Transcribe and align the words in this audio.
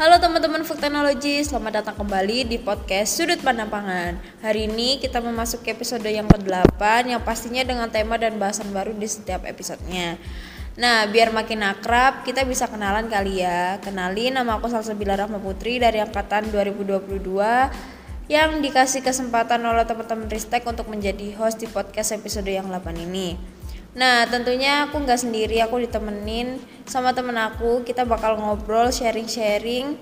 Halo 0.00 0.16
teman-teman 0.16 0.64
Food 0.64 0.80
Technology, 0.80 1.44
selamat 1.44 1.84
datang 1.84 1.92
kembali 2.00 2.48
di 2.48 2.56
podcast 2.56 3.20
Sudut 3.20 3.36
Pandang 3.44 3.68
Pangan. 3.68 4.16
Hari 4.40 4.64
ini 4.64 4.96
kita 4.96 5.20
memasuki 5.20 5.68
episode 5.76 6.08
yang 6.08 6.24
ke-8 6.24 6.80
yang 7.04 7.20
pastinya 7.20 7.60
dengan 7.60 7.92
tema 7.92 8.16
dan 8.16 8.40
bahasan 8.40 8.72
baru 8.72 8.96
di 8.96 9.04
setiap 9.04 9.44
episodenya. 9.44 10.16
Nah, 10.80 11.04
biar 11.04 11.36
makin 11.36 11.60
akrab, 11.68 12.24
kita 12.24 12.48
bisa 12.48 12.64
kenalan 12.72 13.12
kali 13.12 13.44
ya. 13.44 13.76
Kenalin 13.84 14.40
nama 14.40 14.56
aku 14.56 14.72
Salsabila 14.72 15.20
Rahma 15.20 15.36
Putri 15.36 15.76
dari 15.76 16.00
angkatan 16.00 16.48
2022 16.48 17.20
yang 18.32 18.56
dikasih 18.64 19.04
kesempatan 19.04 19.60
oleh 19.68 19.84
teman-teman 19.84 20.32
Ristek 20.32 20.64
untuk 20.64 20.88
menjadi 20.88 21.36
host 21.36 21.60
di 21.60 21.68
podcast 21.68 22.16
episode 22.16 22.48
yang 22.48 22.72
8 22.72 23.04
ini. 23.04 23.59
Nah 23.90 24.22
tentunya 24.30 24.86
aku 24.86 25.02
nggak 25.02 25.18
sendiri, 25.18 25.58
aku 25.58 25.82
ditemenin 25.82 26.62
sama 26.86 27.10
temen 27.10 27.34
aku. 27.34 27.82
Kita 27.82 28.06
bakal 28.06 28.38
ngobrol, 28.38 28.94
sharing-sharing 28.94 29.98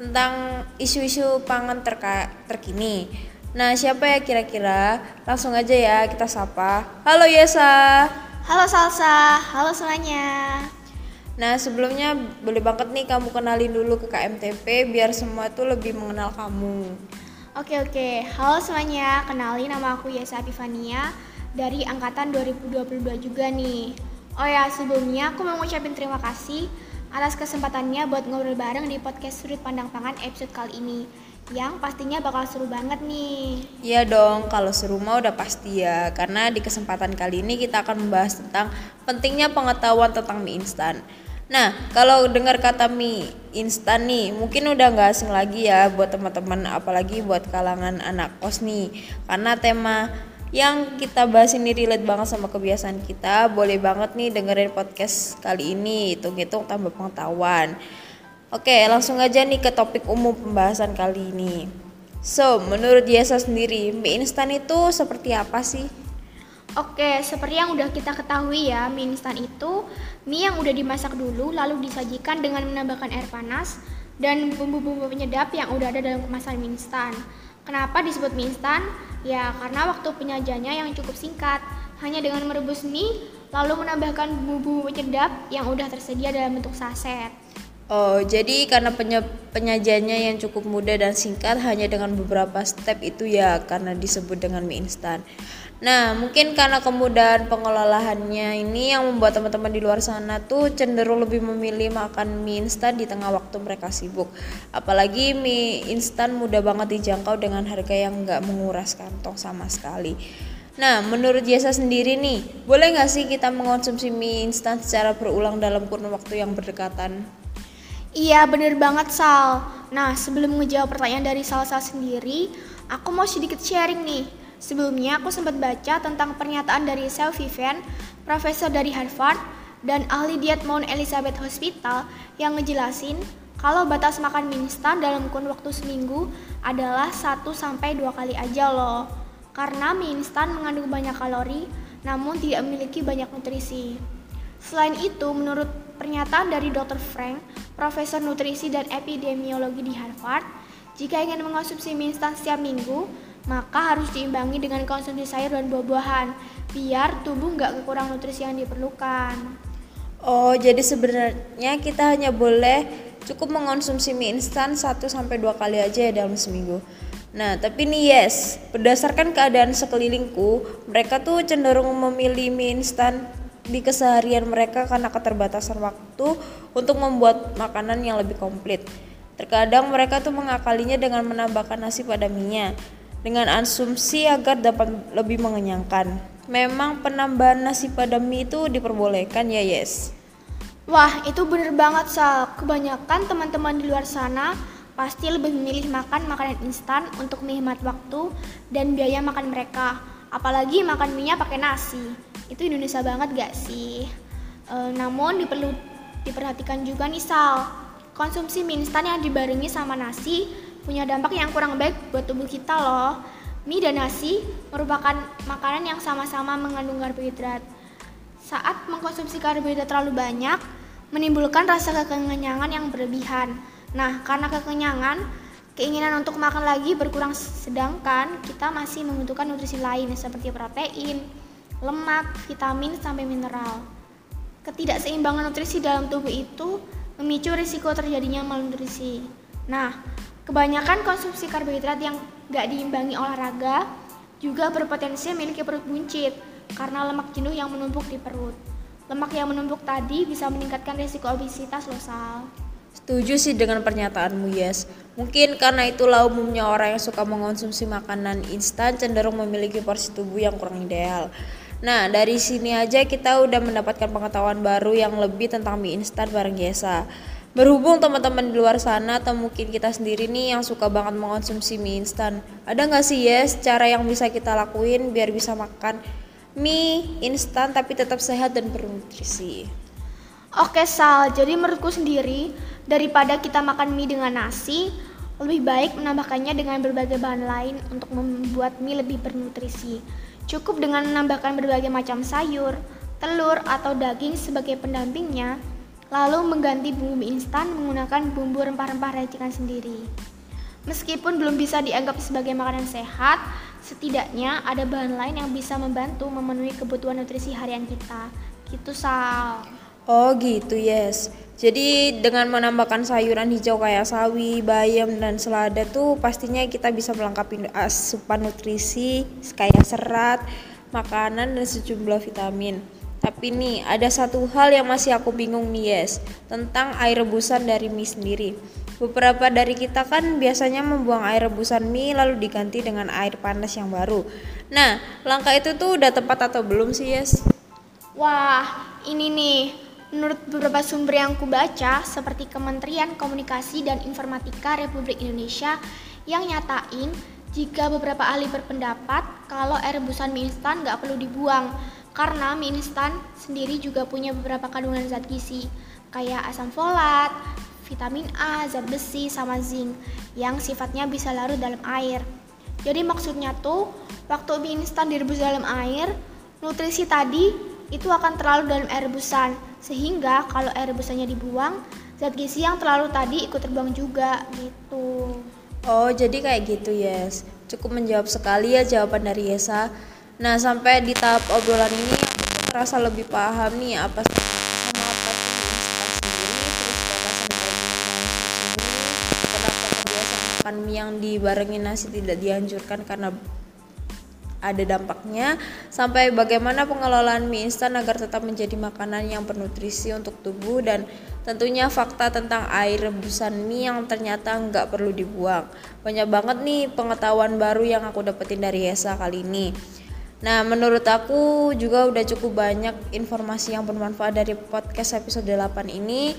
tentang 0.00 0.64
isu-isu 0.80 1.44
pangan 1.44 1.84
terka 1.84 2.32
terkini. 2.48 3.10
Nah 3.52 3.76
siapa 3.76 4.08
ya 4.08 4.18
kira-kira? 4.24 5.02
Langsung 5.28 5.52
aja 5.52 5.76
ya 5.76 5.98
kita 6.08 6.24
sapa. 6.24 7.04
Halo 7.04 7.28
Yesa. 7.28 8.08
Halo 8.48 8.64
Salsa, 8.64 9.36
halo 9.52 9.76
semuanya. 9.76 10.64
Nah 11.36 11.60
sebelumnya 11.60 12.16
boleh 12.40 12.64
banget 12.64 12.88
nih 12.96 13.04
kamu 13.04 13.28
kenalin 13.28 13.76
dulu 13.76 14.00
ke 14.00 14.08
KMTP 14.08 14.88
biar 14.88 15.12
semua 15.12 15.52
tuh 15.52 15.68
lebih 15.68 15.92
mengenal 15.92 16.32
kamu. 16.32 16.96
Oke 17.60 17.76
oke, 17.76 18.24
halo 18.40 18.56
semuanya, 18.62 19.20
kenalin 19.28 19.68
nama 19.68 20.00
aku 20.00 20.08
Yesa 20.08 20.40
Epifania 20.40 21.12
dari 21.58 21.82
angkatan 21.82 22.30
2022 22.30 23.02
juga 23.18 23.50
nih. 23.50 23.90
Oh 24.38 24.46
ya, 24.46 24.70
sebelumnya 24.70 25.34
aku 25.34 25.42
mau 25.42 25.58
ngucapin 25.58 25.90
terima 25.90 26.22
kasih 26.22 26.70
atas 27.10 27.34
kesempatannya 27.34 28.06
buat 28.06 28.30
ngobrol 28.30 28.54
bareng 28.54 28.86
di 28.86 29.02
podcast 29.02 29.42
Sudut 29.42 29.58
Pandang 29.58 29.90
Pangan 29.90 30.14
episode 30.22 30.54
kali 30.54 30.78
ini 30.78 31.10
yang 31.50 31.80
pastinya 31.82 32.22
bakal 32.22 32.46
seru 32.46 32.70
banget 32.70 33.02
nih. 33.02 33.66
Iya 33.82 34.06
dong, 34.06 34.46
kalau 34.46 34.70
seru 34.70 35.02
mah 35.02 35.18
udah 35.18 35.34
pasti 35.34 35.82
ya. 35.82 36.14
Karena 36.14 36.52
di 36.52 36.62
kesempatan 36.62 37.18
kali 37.18 37.42
ini 37.42 37.58
kita 37.58 37.82
akan 37.82 38.06
membahas 38.06 38.38
tentang 38.38 38.70
pentingnya 39.02 39.50
pengetahuan 39.50 40.14
tentang 40.14 40.44
mie 40.44 40.62
instan. 40.62 41.02
Nah, 41.48 41.72
kalau 41.96 42.28
dengar 42.28 42.60
kata 42.60 42.92
mie 42.92 43.32
instan 43.56 44.04
nih, 44.04 44.30
mungkin 44.36 44.68
udah 44.68 44.92
nggak 44.92 45.08
asing 45.16 45.32
lagi 45.32 45.66
ya 45.66 45.88
buat 45.88 46.12
teman-teman, 46.12 46.68
apalagi 46.68 47.24
buat 47.24 47.48
kalangan 47.48 48.04
anak 48.04 48.36
kos 48.44 48.60
nih. 48.60 48.92
Karena 49.24 49.56
tema 49.56 50.12
yang 50.48 50.96
kita 50.96 51.28
bahas 51.28 51.52
ini 51.52 51.76
relate 51.76 52.04
banget 52.04 52.28
sama 52.32 52.48
kebiasaan 52.48 53.04
kita. 53.04 53.52
Boleh 53.52 53.76
banget 53.76 54.16
nih 54.16 54.32
dengerin 54.32 54.72
podcast 54.72 55.36
kali 55.44 55.76
ini. 55.76 56.16
Hitung-hitung 56.16 56.64
tambah 56.64 56.92
pengetahuan. 56.92 57.76
Oke 58.48 58.88
langsung 58.88 59.20
aja 59.20 59.44
nih 59.44 59.60
ke 59.60 59.68
topik 59.68 60.08
umum 60.08 60.32
pembahasan 60.32 60.96
kali 60.96 61.20
ini. 61.36 61.68
So 62.24 62.64
menurut 62.64 63.04
Yesa 63.04 63.36
sendiri 63.36 63.92
mie 63.92 64.24
instan 64.24 64.48
itu 64.48 64.88
seperti 64.88 65.36
apa 65.36 65.60
sih? 65.60 65.84
Oke, 66.76 67.24
seperti 67.24 67.56
yang 67.56 67.72
udah 67.72 67.88
kita 67.88 68.12
ketahui 68.12 68.68
ya, 68.68 68.92
mie 68.92 69.08
instan 69.08 69.40
itu 69.40 69.88
mie 70.28 70.48
yang 70.48 70.60
udah 70.60 70.72
dimasak 70.72 71.16
dulu 71.16 71.52
lalu 71.52 71.88
disajikan 71.88 72.44
dengan 72.44 72.64
menambahkan 72.68 73.08
air 73.08 73.24
panas 73.32 73.80
dan 74.20 74.52
bumbu-bumbu 74.52 75.08
penyedap 75.08 75.48
yang 75.56 75.72
udah 75.72 75.88
ada 75.88 76.00
dalam 76.04 76.20
kemasan 76.24 76.56
mie 76.56 76.76
instan. 76.76 77.12
Kenapa 77.68 78.00
disebut 78.00 78.32
mie 78.32 78.48
instan? 78.48 78.80
Ya, 79.28 79.52
karena 79.60 79.92
waktu 79.92 80.08
penyajiannya 80.08 80.72
yang 80.80 80.88
cukup 80.96 81.12
singkat. 81.12 81.60
Hanya 82.00 82.24
dengan 82.24 82.48
merebus 82.48 82.80
mie, 82.80 83.28
lalu 83.52 83.84
menambahkan 83.84 84.32
bumbu 84.40 84.88
penyedap 84.88 85.28
yang 85.52 85.68
udah 85.68 85.84
tersedia 85.92 86.32
dalam 86.32 86.56
bentuk 86.56 86.72
saset. 86.72 87.28
Oh, 87.92 88.24
jadi 88.24 88.64
karena 88.72 88.88
penyajiannya 89.52 90.32
yang 90.32 90.36
cukup 90.40 90.64
mudah 90.64 90.96
dan 90.96 91.12
singkat 91.12 91.60
hanya 91.60 91.92
dengan 91.92 92.16
beberapa 92.16 92.64
step 92.64 93.04
itu 93.04 93.28
ya 93.28 93.60
karena 93.68 93.92
disebut 93.92 94.40
dengan 94.40 94.64
mie 94.64 94.88
instan. 94.88 95.20
Nah, 95.78 96.10
mungkin 96.10 96.58
karena 96.58 96.82
kemudahan 96.82 97.46
pengelolaannya 97.46 98.66
ini 98.66 98.90
yang 98.90 99.06
membuat 99.06 99.38
teman-teman 99.38 99.70
di 99.70 99.78
luar 99.78 100.02
sana 100.02 100.42
tuh 100.42 100.74
cenderung 100.74 101.22
lebih 101.22 101.38
memilih 101.38 101.94
makan 101.94 102.42
mie 102.42 102.66
instan 102.66 102.98
di 102.98 103.06
tengah 103.06 103.30
waktu 103.30 103.62
mereka 103.62 103.86
sibuk. 103.94 104.26
Apalagi 104.74 105.38
mie 105.38 105.86
instan 105.86 106.34
mudah 106.34 106.66
banget 106.66 106.98
dijangkau 106.98 107.38
dengan 107.38 107.62
harga 107.62 107.94
yang 107.94 108.26
nggak 108.26 108.42
menguras 108.42 108.98
kantong 108.98 109.38
sama 109.38 109.70
sekali. 109.70 110.18
Nah, 110.82 110.98
menurut 111.06 111.46
Jasa 111.46 111.70
sendiri 111.70 112.18
nih, 112.18 112.66
boleh 112.66 112.98
nggak 112.98 113.10
sih 113.10 113.30
kita 113.30 113.54
mengonsumsi 113.54 114.10
mie 114.10 114.50
instan 114.50 114.82
secara 114.82 115.14
berulang 115.14 115.62
dalam 115.62 115.86
kurun 115.86 116.10
waktu 116.10 116.42
yang 116.42 116.58
berdekatan? 116.58 117.22
Iya, 118.18 118.50
bener 118.50 118.74
banget 118.74 119.14
Sal. 119.14 119.62
Nah, 119.94 120.18
sebelum 120.18 120.58
ngejawab 120.58 120.90
pertanyaan 120.90 121.30
dari 121.30 121.46
Salsa 121.46 121.78
sendiri, 121.78 122.50
aku 122.90 123.14
mau 123.14 123.30
sedikit 123.30 123.62
sharing 123.62 124.02
nih 124.02 124.37
Sebelumnya 124.58 125.22
aku 125.22 125.30
sempat 125.30 125.54
baca 125.54 126.02
tentang 126.02 126.34
pernyataan 126.34 126.82
dari 126.82 127.06
Sel 127.06 127.30
Vivian, 127.30 127.78
profesor 128.26 128.66
dari 128.66 128.90
Harvard 128.90 129.38
dan 129.86 130.02
ahli 130.10 130.34
diet 130.42 130.66
Mount 130.66 130.90
Elizabeth 130.90 131.38
Hospital 131.38 132.10
yang 132.42 132.58
ngejelasin 132.58 133.18
kalau 133.58 133.86
batas 133.86 134.22
makan 134.22 134.50
mie 134.50 134.70
instan 134.70 135.02
dalam 135.02 135.26
kurun 135.30 135.50
waktu 135.50 135.70
seminggu 135.74 136.30
adalah 136.62 137.10
1 137.10 137.42
sampai 137.54 137.98
2 137.98 138.06
kali 138.14 138.34
aja 138.34 138.70
loh. 138.70 139.06
Karena 139.50 139.90
mie 139.94 140.14
instan 140.14 140.54
mengandung 140.54 140.86
banyak 140.86 141.14
kalori 141.14 141.66
namun 142.06 142.38
tidak 142.38 142.62
memiliki 142.62 143.02
banyak 143.02 143.26
nutrisi. 143.30 143.98
Selain 144.58 144.94
itu, 144.98 145.30
menurut 145.34 145.66
pernyataan 145.98 146.50
dari 146.50 146.70
Dr. 146.70 146.98
Frank, 146.98 147.38
profesor 147.74 148.22
nutrisi 148.22 148.70
dan 148.70 148.86
epidemiologi 148.90 149.82
di 149.86 149.94
Harvard, 149.94 150.46
jika 150.98 151.22
ingin 151.22 151.42
mengonsumsi 151.42 151.94
mie 151.94 152.14
instan 152.14 152.34
setiap 152.34 152.58
minggu, 152.58 153.06
maka 153.48 153.96
harus 153.96 154.12
diimbangi 154.12 154.60
dengan 154.60 154.84
konsumsi 154.84 155.24
sayur 155.24 155.56
dan 155.56 155.72
buah-buahan 155.72 156.36
biar 156.76 157.24
tubuh 157.24 157.56
nggak 157.56 157.82
kekurang 157.82 158.12
nutrisi 158.12 158.44
yang 158.44 158.60
diperlukan. 158.60 159.34
Oh, 160.20 160.52
jadi 160.52 160.84
sebenarnya 160.84 161.80
kita 161.80 162.12
hanya 162.12 162.28
boleh 162.28 162.84
cukup 163.24 163.56
mengonsumsi 163.56 164.12
mie 164.12 164.36
instan 164.36 164.76
1 164.76 165.00
sampai 165.08 165.40
2 165.40 165.56
kali 165.56 165.80
aja 165.80 166.12
ya 166.12 166.12
dalam 166.12 166.36
seminggu. 166.36 166.84
Nah, 167.32 167.56
tapi 167.56 167.88
nih 167.88 168.12
yes, 168.12 168.60
berdasarkan 168.72 169.32
keadaan 169.32 169.72
sekelilingku, 169.72 170.84
mereka 170.88 171.24
tuh 171.24 171.40
cenderung 171.44 171.88
memilih 171.88 172.52
mie 172.52 172.76
instan 172.76 173.24
di 173.68 173.84
keseharian 173.84 174.48
mereka 174.48 174.88
karena 174.88 175.12
keterbatasan 175.12 175.76
waktu 175.80 176.28
untuk 176.72 176.96
membuat 176.96 177.56
makanan 177.60 178.00
yang 178.00 178.16
lebih 178.20 178.36
komplit. 178.40 178.84
Terkadang 179.38 179.92
mereka 179.92 180.18
tuh 180.18 180.34
mengakalinya 180.34 180.98
dengan 180.98 181.22
menambahkan 181.22 181.78
nasi 181.78 182.02
pada 182.02 182.26
mie-nya 182.26 182.74
dengan 183.22 183.50
asumsi 183.50 184.26
agar 184.26 184.58
dapat 184.58 184.90
lebih 185.14 185.42
mengenyangkan. 185.42 186.18
Memang 186.48 187.04
penambahan 187.04 187.60
nasi 187.60 187.92
pada 187.92 188.16
mie 188.16 188.48
itu 188.48 188.72
diperbolehkan 188.72 189.52
ya 189.52 189.60
yes? 189.60 190.16
Wah 190.88 191.20
itu 191.28 191.44
bener 191.44 191.76
banget 191.76 192.08
Sal, 192.08 192.48
kebanyakan 192.56 193.28
teman-teman 193.28 193.76
di 193.76 193.92
luar 193.92 194.08
sana 194.08 194.56
pasti 194.96 195.28
lebih 195.28 195.52
memilih 195.52 195.92
makan 195.92 196.24
makanan 196.24 196.58
instan 196.64 197.04
untuk 197.20 197.44
menghemat 197.44 197.76
waktu 197.84 198.32
dan 198.72 198.96
biaya 198.96 199.20
makan 199.20 199.52
mereka. 199.52 200.00
Apalagi 200.32 200.80
makan 200.80 201.12
mie-nya 201.12 201.36
pakai 201.36 201.60
nasi. 201.60 202.00
Itu 202.48 202.64
Indonesia 202.64 203.04
banget 203.04 203.36
gak 203.36 203.52
sih? 203.52 204.08
E, 204.64 204.76
namun 204.96 205.44
diperlu 205.44 205.68
diperhatikan 206.24 206.80
juga 206.88 207.04
nih 207.04 207.20
Sal, 207.20 207.68
konsumsi 208.16 208.64
mie 208.64 208.80
instan 208.80 209.04
yang 209.04 209.20
dibarengi 209.20 209.68
sama 209.68 209.92
nasi 209.92 210.48
punya 210.88 211.04
dampak 211.04 211.36
yang 211.36 211.52
kurang 211.52 211.76
baik 211.76 211.92
buat 212.08 212.24
tubuh 212.24 212.48
kita 212.48 212.72
loh. 212.72 213.20
Mie 213.68 213.84
dan 213.84 214.00
nasi 214.00 214.40
merupakan 214.72 215.12
makanan 215.44 215.84
yang 215.84 216.00
sama-sama 216.00 216.56
mengandung 216.56 216.96
karbohidrat. 216.96 217.60
Saat 218.40 218.88
mengkonsumsi 218.88 219.36
karbohidrat 219.36 219.84
terlalu 219.84 220.16
banyak, 220.16 220.56
menimbulkan 221.12 221.68
rasa 221.68 221.92
kekenyangan 221.92 222.72
yang 222.72 222.88
berlebihan. 222.88 223.60
Nah, 223.92 224.24
karena 224.24 224.48
kekenyangan, 224.48 225.20
keinginan 225.76 226.24
untuk 226.24 226.40
makan 226.40 226.64
lagi 226.64 226.96
berkurang 226.96 227.36
sedangkan 227.36 228.40
kita 228.48 228.72
masih 228.72 229.04
membutuhkan 229.04 229.44
nutrisi 229.44 229.76
lain 229.76 230.08
seperti 230.16 230.48
protein, 230.48 231.20
lemak, 231.84 232.32
vitamin, 232.48 232.96
sampai 232.96 233.28
mineral. 233.28 233.84
Ketidakseimbangan 234.64 235.52
nutrisi 235.52 235.84
dalam 235.84 236.08
tubuh 236.08 236.32
itu 236.32 236.80
memicu 237.20 237.52
risiko 237.52 237.92
terjadinya 237.92 238.40
malnutrisi. 238.40 239.37
Nah, 239.68 239.92
Kebanyakan 240.48 241.04
konsumsi 241.04 241.44
karbohidrat 241.44 242.00
yang 242.00 242.16
gak 242.48 242.72
diimbangi 242.72 243.20
olahraga 243.20 243.84
juga 244.40 244.72
berpotensi 244.72 245.36
memiliki 245.36 245.60
perut 245.60 245.84
buncit 245.84 246.32
karena 246.72 247.04
lemak 247.04 247.36
jenuh 247.36 247.52
yang 247.52 247.68
menumpuk 247.68 248.08
di 248.08 248.16
perut. 248.16 248.56
Lemak 249.12 249.28
yang 249.36 249.52
menumpuk 249.52 249.84
tadi 249.84 250.24
bisa 250.24 250.48
meningkatkan 250.48 250.96
risiko 250.96 251.28
obesitas 251.28 251.84
loh 251.84 252.00
Sal. 252.00 252.48
Setuju 252.96 253.36
sih 253.36 253.52
dengan 253.52 253.84
pernyataanmu 253.84 254.48
Yes. 254.56 254.88
Mungkin 255.20 255.60
karena 255.60 255.84
itulah 255.84 256.24
umumnya 256.24 256.64
orang 256.64 256.96
yang 256.96 257.02
suka 257.04 257.28
mengonsumsi 257.28 257.84
makanan 257.84 258.48
instan 258.48 258.96
cenderung 258.96 259.36
memiliki 259.36 259.84
porsi 259.84 260.16
tubuh 260.16 260.40
yang 260.40 260.56
kurang 260.56 260.88
ideal. 260.88 261.28
Nah, 261.84 262.08
dari 262.08 262.40
sini 262.40 262.72
aja 262.72 263.04
kita 263.04 263.44
udah 263.44 263.60
mendapatkan 263.60 264.08
pengetahuan 264.08 264.64
baru 264.64 264.96
yang 264.96 265.12
lebih 265.12 265.52
tentang 265.52 265.76
mie 265.76 266.00
instan 266.00 266.32
bareng 266.32 266.56
Yesa. 266.56 267.04
Berhubung 267.56 267.96
teman-teman 267.96 268.52
di 268.52 268.60
luar 268.60 268.76
sana 268.76 269.24
atau 269.24 269.32
mungkin 269.32 269.72
kita 269.72 269.88
sendiri 269.88 270.28
nih 270.28 270.52
yang 270.52 270.62
suka 270.62 270.92
banget 270.92 271.16
mengonsumsi 271.16 271.80
mie 271.80 272.04
instan, 272.04 272.44
ada 272.68 272.84
nggak 272.84 273.00
sih 273.00 273.24
yes 273.24 273.56
cara 273.64 273.88
yang 273.88 274.04
bisa 274.04 274.28
kita 274.28 274.52
lakuin 274.52 275.16
biar 275.16 275.32
bisa 275.32 275.56
makan 275.56 275.96
mie 276.52 277.08
instan 277.24 277.72
tapi 277.72 277.96
tetap 277.96 278.20
sehat 278.20 278.52
dan 278.52 278.68
bernutrisi? 278.68 279.64
Oke 280.60 280.84
Sal, 280.84 281.32
jadi 281.32 281.56
menurutku 281.56 281.88
sendiri 281.88 282.52
daripada 282.84 283.40
kita 283.40 283.64
makan 283.64 283.96
mie 283.96 284.12
dengan 284.12 284.32
nasi, 284.44 284.92
lebih 285.40 285.64
baik 285.64 285.90
menambahkannya 285.96 286.52
dengan 286.52 286.84
berbagai 286.84 287.16
bahan 287.16 287.48
lain 287.48 287.76
untuk 287.88 288.12
membuat 288.12 288.76
mie 288.82 289.00
lebih 289.00 289.24
bernutrisi. 289.24 290.04
Cukup 290.48 290.80
dengan 290.80 291.04
menambahkan 291.04 291.56
berbagai 291.56 291.92
macam 291.92 292.24
sayur, 292.24 292.76
telur, 293.20 293.60
atau 293.68 293.92
daging 293.92 294.34
sebagai 294.34 294.80
pendampingnya, 294.80 295.60
lalu 296.08 296.40
mengganti 296.48 296.90
bumbu 296.96 297.24
instan 297.24 297.68
menggunakan 297.72 298.32
bumbu 298.32 298.64
rempah-rempah 298.64 299.12
racikan 299.24 299.52
sendiri. 299.52 300.08
Meskipun 300.88 301.36
belum 301.36 301.60
bisa 301.60 301.84
dianggap 301.84 302.16
sebagai 302.16 302.56
makanan 302.56 302.88
sehat, 302.88 303.44
setidaknya 303.84 304.64
ada 304.64 304.88
bahan 304.88 305.20
lain 305.20 305.36
yang 305.36 305.50
bisa 305.52 305.76
membantu 305.76 306.32
memenuhi 306.32 306.72
kebutuhan 306.72 307.20
nutrisi 307.20 307.52
harian 307.52 307.84
kita. 307.84 308.32
Gitu, 308.72 308.96
Sal. 308.96 309.68
Oh 310.08 310.32
gitu, 310.40 310.72
yes. 310.72 311.28
Jadi 311.60 312.16
dengan 312.24 312.48
menambahkan 312.48 313.04
sayuran 313.04 313.52
hijau 313.52 313.76
kayak 313.76 314.08
sawi, 314.08 314.64
bayam, 314.64 315.20
dan 315.20 315.36
selada 315.36 315.84
tuh 315.84 316.16
pastinya 316.16 316.64
kita 316.64 316.88
bisa 316.88 317.12
melengkapi 317.12 317.68
asupan 317.76 318.48
nutrisi 318.48 319.28
kayak 319.52 319.84
serat, 319.84 320.40
makanan, 320.94 321.58
dan 321.58 321.66
sejumlah 321.68 322.24
vitamin. 322.24 322.80
Tapi 323.28 323.52
nih, 323.52 323.84
ada 323.84 324.08
satu 324.08 324.48
hal 324.56 324.72
yang 324.72 324.88
masih 324.88 325.12
aku 325.12 325.36
bingung 325.36 325.68
nih, 325.68 326.00
Yes, 326.00 326.16
tentang 326.48 326.96
air 326.96 327.20
rebusan 327.20 327.68
dari 327.68 327.92
mie 327.92 328.08
sendiri. 328.08 328.56
Beberapa 328.96 329.52
dari 329.52 329.76
kita 329.76 330.08
kan 330.08 330.40
biasanya 330.40 330.80
membuang 330.80 331.20
air 331.28 331.44
rebusan 331.44 331.92
mie 331.92 332.16
lalu 332.16 332.40
diganti 332.40 332.80
dengan 332.80 333.12
air 333.12 333.36
panas 333.36 333.76
yang 333.76 333.92
baru. 333.92 334.24
Nah, 334.72 334.96
langkah 335.28 335.52
itu 335.52 335.76
tuh 335.76 336.00
udah 336.00 336.08
tepat 336.08 336.48
atau 336.48 336.64
belum 336.64 336.96
sih, 336.96 337.12
Yes? 337.12 337.44
Wah, 338.16 338.64
ini 339.04 339.28
nih. 339.28 339.60
Menurut 340.08 340.40
beberapa 340.48 340.80
sumber 340.80 341.20
yang 341.20 341.36
kubaca, 341.36 342.00
seperti 342.08 342.48
Kementerian 342.48 343.12
Komunikasi 343.12 343.84
dan 343.84 344.00
Informatika 344.08 344.80
Republik 344.80 345.20
Indonesia 345.20 345.76
yang 346.24 346.48
nyatain 346.48 347.12
jika 347.52 347.92
beberapa 347.92 348.24
ahli 348.24 348.48
berpendapat 348.48 349.52
kalau 349.52 349.76
air 349.84 350.00
rebusan 350.00 350.32
mie 350.32 350.48
instan 350.48 350.80
nggak 350.80 351.00
perlu 351.00 351.20
dibuang 351.20 351.76
karena 352.18 352.58
mie 352.58 352.74
instan 352.74 353.14
sendiri 353.38 353.78
juga 353.78 354.02
punya 354.02 354.34
beberapa 354.34 354.66
kandungan 354.66 355.06
zat 355.06 355.22
gizi 355.30 355.70
kayak 356.10 356.50
asam 356.50 356.66
folat, 356.74 357.30
vitamin 357.86 358.26
A, 358.34 358.66
zat 358.66 358.82
besi, 358.90 359.30
sama 359.30 359.62
zinc 359.62 359.94
yang 360.34 360.58
sifatnya 360.58 361.06
bisa 361.06 361.30
larut 361.30 361.62
dalam 361.62 361.78
air. 361.86 362.18
Jadi 362.82 363.06
maksudnya 363.06 363.54
tuh 363.62 363.94
waktu 364.26 364.58
mie 364.58 364.82
instan 364.82 365.14
direbus 365.14 365.38
dalam 365.38 365.62
air, 365.62 366.10
nutrisi 366.58 367.06
tadi 367.06 367.54
itu 367.94 368.10
akan 368.10 368.34
terlalu 368.34 368.66
dalam 368.66 368.88
air 368.90 369.06
rebusan 369.06 369.54
sehingga 369.78 370.42
kalau 370.50 370.74
air 370.74 370.90
rebusannya 370.90 371.30
dibuang, 371.30 371.78
zat 372.18 372.34
gizi 372.34 372.66
yang 372.66 372.82
terlalu 372.82 373.14
tadi 373.14 373.46
ikut 373.46 373.62
terbuang 373.62 373.94
juga 373.94 374.42
gitu. 374.58 375.38
Oh, 375.86 376.10
jadi 376.10 376.34
kayak 376.42 376.62
gitu, 376.66 376.90
Yes. 376.90 377.46
Cukup 377.68 377.94
menjawab 377.94 378.26
sekali 378.26 378.74
ya 378.74 378.82
jawaban 378.82 379.28
dari 379.28 379.52
Yesa. 379.52 379.92
Nah 380.38 380.54
sampai 380.54 381.02
di 381.02 381.18
tahap 381.18 381.42
obrolan 381.50 381.90
ini 381.90 382.14
aku 382.14 382.70
terasa 382.70 382.94
lebih 383.02 383.26
paham 383.26 383.74
nih 383.82 383.98
apa 383.98 384.22
sama 384.22 385.02
apa 385.10 385.30
sih 385.34 385.54
instan 385.66 386.10
sendiri 386.14 386.66
terus 386.78 386.98
batasan 387.10 387.48
kayak 387.50 387.74
gimana 387.74 388.12
ini 388.22 388.86
kenapa 389.34 389.86
kebiasaan 389.98 390.42
makan 390.46 390.76
mie 390.86 390.94
yang 390.94 391.10
dibarengin 391.18 391.82
nasi 391.82 392.06
tidak 392.14 392.38
dianjurkan 392.38 393.02
karena 393.02 393.34
ada 394.62 394.82
dampaknya 394.86 395.58
sampai 395.90 396.30
bagaimana 396.30 396.86
pengelolaan 396.86 397.50
mie 397.50 397.66
instan 397.66 397.98
agar 397.98 398.22
tetap 398.22 398.46
menjadi 398.46 398.78
makanan 398.78 399.26
yang 399.26 399.42
bernutrisi 399.42 400.14
untuk 400.14 400.38
tubuh 400.46 400.78
dan 400.86 401.02
tentunya 401.42 401.90
fakta 401.90 402.30
tentang 402.30 402.62
air 402.70 403.10
rebusan 403.10 403.66
mie 403.66 403.90
yang 403.90 404.06
ternyata 404.06 404.54
nggak 404.54 404.86
perlu 404.86 405.10
dibuang. 405.10 405.66
Banyak 406.06 406.30
banget 406.30 406.62
nih 406.62 406.86
pengetahuan 406.94 407.58
baru 407.58 407.82
yang 407.82 408.06
aku 408.06 408.22
dapetin 408.22 408.62
dari 408.62 408.86
Yesa 408.86 409.18
kali 409.18 409.42
ini 409.42 409.98
Nah, 410.38 410.62
menurut 410.62 411.02
aku 411.02 411.74
juga 411.74 412.06
udah 412.06 412.22
cukup 412.22 412.62
banyak 412.62 412.94
informasi 413.10 413.74
yang 413.74 413.82
bermanfaat 413.82 414.38
dari 414.38 414.54
podcast 414.54 415.18
episode 415.18 415.50
8 415.50 415.90
ini 415.90 416.38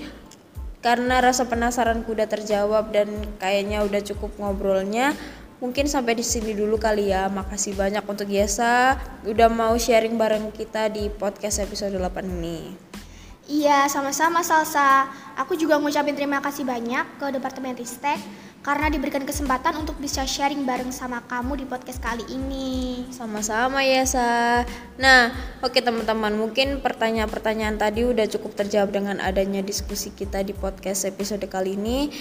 karena 0.80 1.20
rasa 1.20 1.44
penasaranku 1.44 2.16
udah 2.16 2.24
terjawab 2.24 2.88
dan 2.96 3.12
kayaknya 3.36 3.84
udah 3.84 4.00
cukup 4.00 4.32
ngobrolnya. 4.40 5.12
Mungkin 5.60 5.92
sampai 5.92 6.16
di 6.16 6.24
sini 6.24 6.56
dulu 6.56 6.80
kali 6.80 7.12
ya. 7.12 7.28
Makasih 7.28 7.76
banyak 7.76 8.00
untuk 8.08 8.32
Yesa 8.32 8.96
udah 9.28 9.52
mau 9.52 9.76
sharing 9.76 10.16
bareng 10.16 10.48
kita 10.56 10.88
di 10.88 11.12
podcast 11.12 11.60
episode 11.60 11.92
8 11.92 12.24
ini. 12.24 12.72
Iya, 13.50 13.84
sama-sama 13.92 14.40
Salsa. 14.40 15.12
Aku 15.36 15.60
juga 15.60 15.76
ngucapin 15.76 16.16
terima 16.16 16.40
kasih 16.40 16.64
banyak 16.64 17.04
ke 17.20 17.26
Departemen 17.36 17.76
Ristek 17.76 18.16
karena 18.60 18.92
diberikan 18.92 19.24
kesempatan 19.24 19.80
untuk 19.80 19.96
bisa 19.96 20.28
sharing 20.28 20.68
bareng 20.68 20.92
sama 20.92 21.24
kamu 21.24 21.64
di 21.64 21.64
podcast 21.64 21.96
kali 21.96 22.24
ini. 22.28 23.08
Sama-sama 23.08 23.80
ya, 23.80 24.04
Sa. 24.04 24.62
Nah, 25.00 25.32
oke 25.64 25.80
teman-teman, 25.80 26.36
mungkin 26.36 26.84
pertanyaan-pertanyaan 26.84 27.80
tadi 27.80 28.04
udah 28.04 28.28
cukup 28.28 28.60
terjawab 28.60 28.92
dengan 28.92 29.16
adanya 29.24 29.64
diskusi 29.64 30.12
kita 30.12 30.44
di 30.44 30.52
podcast 30.52 31.08
episode 31.08 31.44
kali 31.48 31.80
ini. 31.80 32.12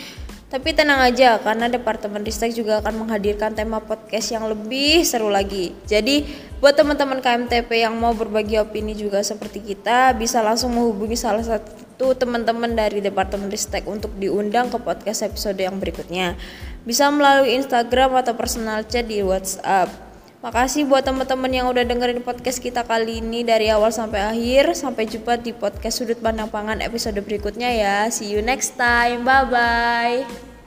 Tapi 0.49 0.73
tenang 0.73 0.97
aja, 1.05 1.37
karena 1.43 1.69
Departemen 1.69 2.25
Ristek 2.25 2.57
juga 2.57 2.81
akan 2.81 3.05
menghadirkan 3.05 3.53
tema 3.53 3.77
podcast 3.77 4.33
yang 4.33 4.49
lebih 4.49 5.05
seru 5.05 5.29
lagi. 5.29 5.77
Jadi, 5.85 6.25
buat 6.57 6.73
teman-teman 6.73 7.21
KMTP 7.21 7.85
yang 7.85 7.93
mau 7.93 8.17
berbagi 8.17 8.57
opini 8.57 8.97
juga 8.97 9.21
seperti 9.21 9.61
kita, 9.61 10.17
bisa 10.17 10.41
langsung 10.41 10.73
menghubungi 10.73 11.13
salah 11.13 11.45
satu 11.45 11.88
teman-teman 11.99 12.71
dari 12.71 13.03
Departemen 13.03 13.51
Ristek 13.51 13.83
untuk 13.83 14.15
diundang 14.15 14.71
ke 14.71 14.79
podcast 14.79 15.27
episode 15.27 15.59
yang 15.59 15.75
berikutnya. 15.83 16.39
Bisa 16.87 17.11
melalui 17.11 17.59
Instagram 17.59 18.15
atau 18.23 18.33
personal 18.39 18.87
chat 18.87 19.03
di 19.03 19.19
WhatsApp. 19.19 19.91
Makasih 20.39 20.87
buat 20.87 21.03
teman-teman 21.03 21.51
yang 21.51 21.67
udah 21.67 21.83
dengerin 21.83 22.23
podcast 22.23 22.63
kita 22.63 22.87
kali 22.87 23.19
ini 23.19 23.43
dari 23.43 23.67
awal 23.67 23.91
sampai 23.91 24.23
akhir. 24.23 24.71
Sampai 24.71 25.03
jumpa 25.03 25.35
di 25.43 25.51
podcast 25.51 25.99
Sudut 25.99 26.15
Pandang 26.23 26.47
Pangan 26.47 26.79
episode 26.79 27.19
berikutnya 27.19 27.67
ya. 27.67 28.07
See 28.07 28.31
you 28.31 28.39
next 28.39 28.79
time. 28.79 29.27
Bye 29.27 29.45
bye. 29.51 30.58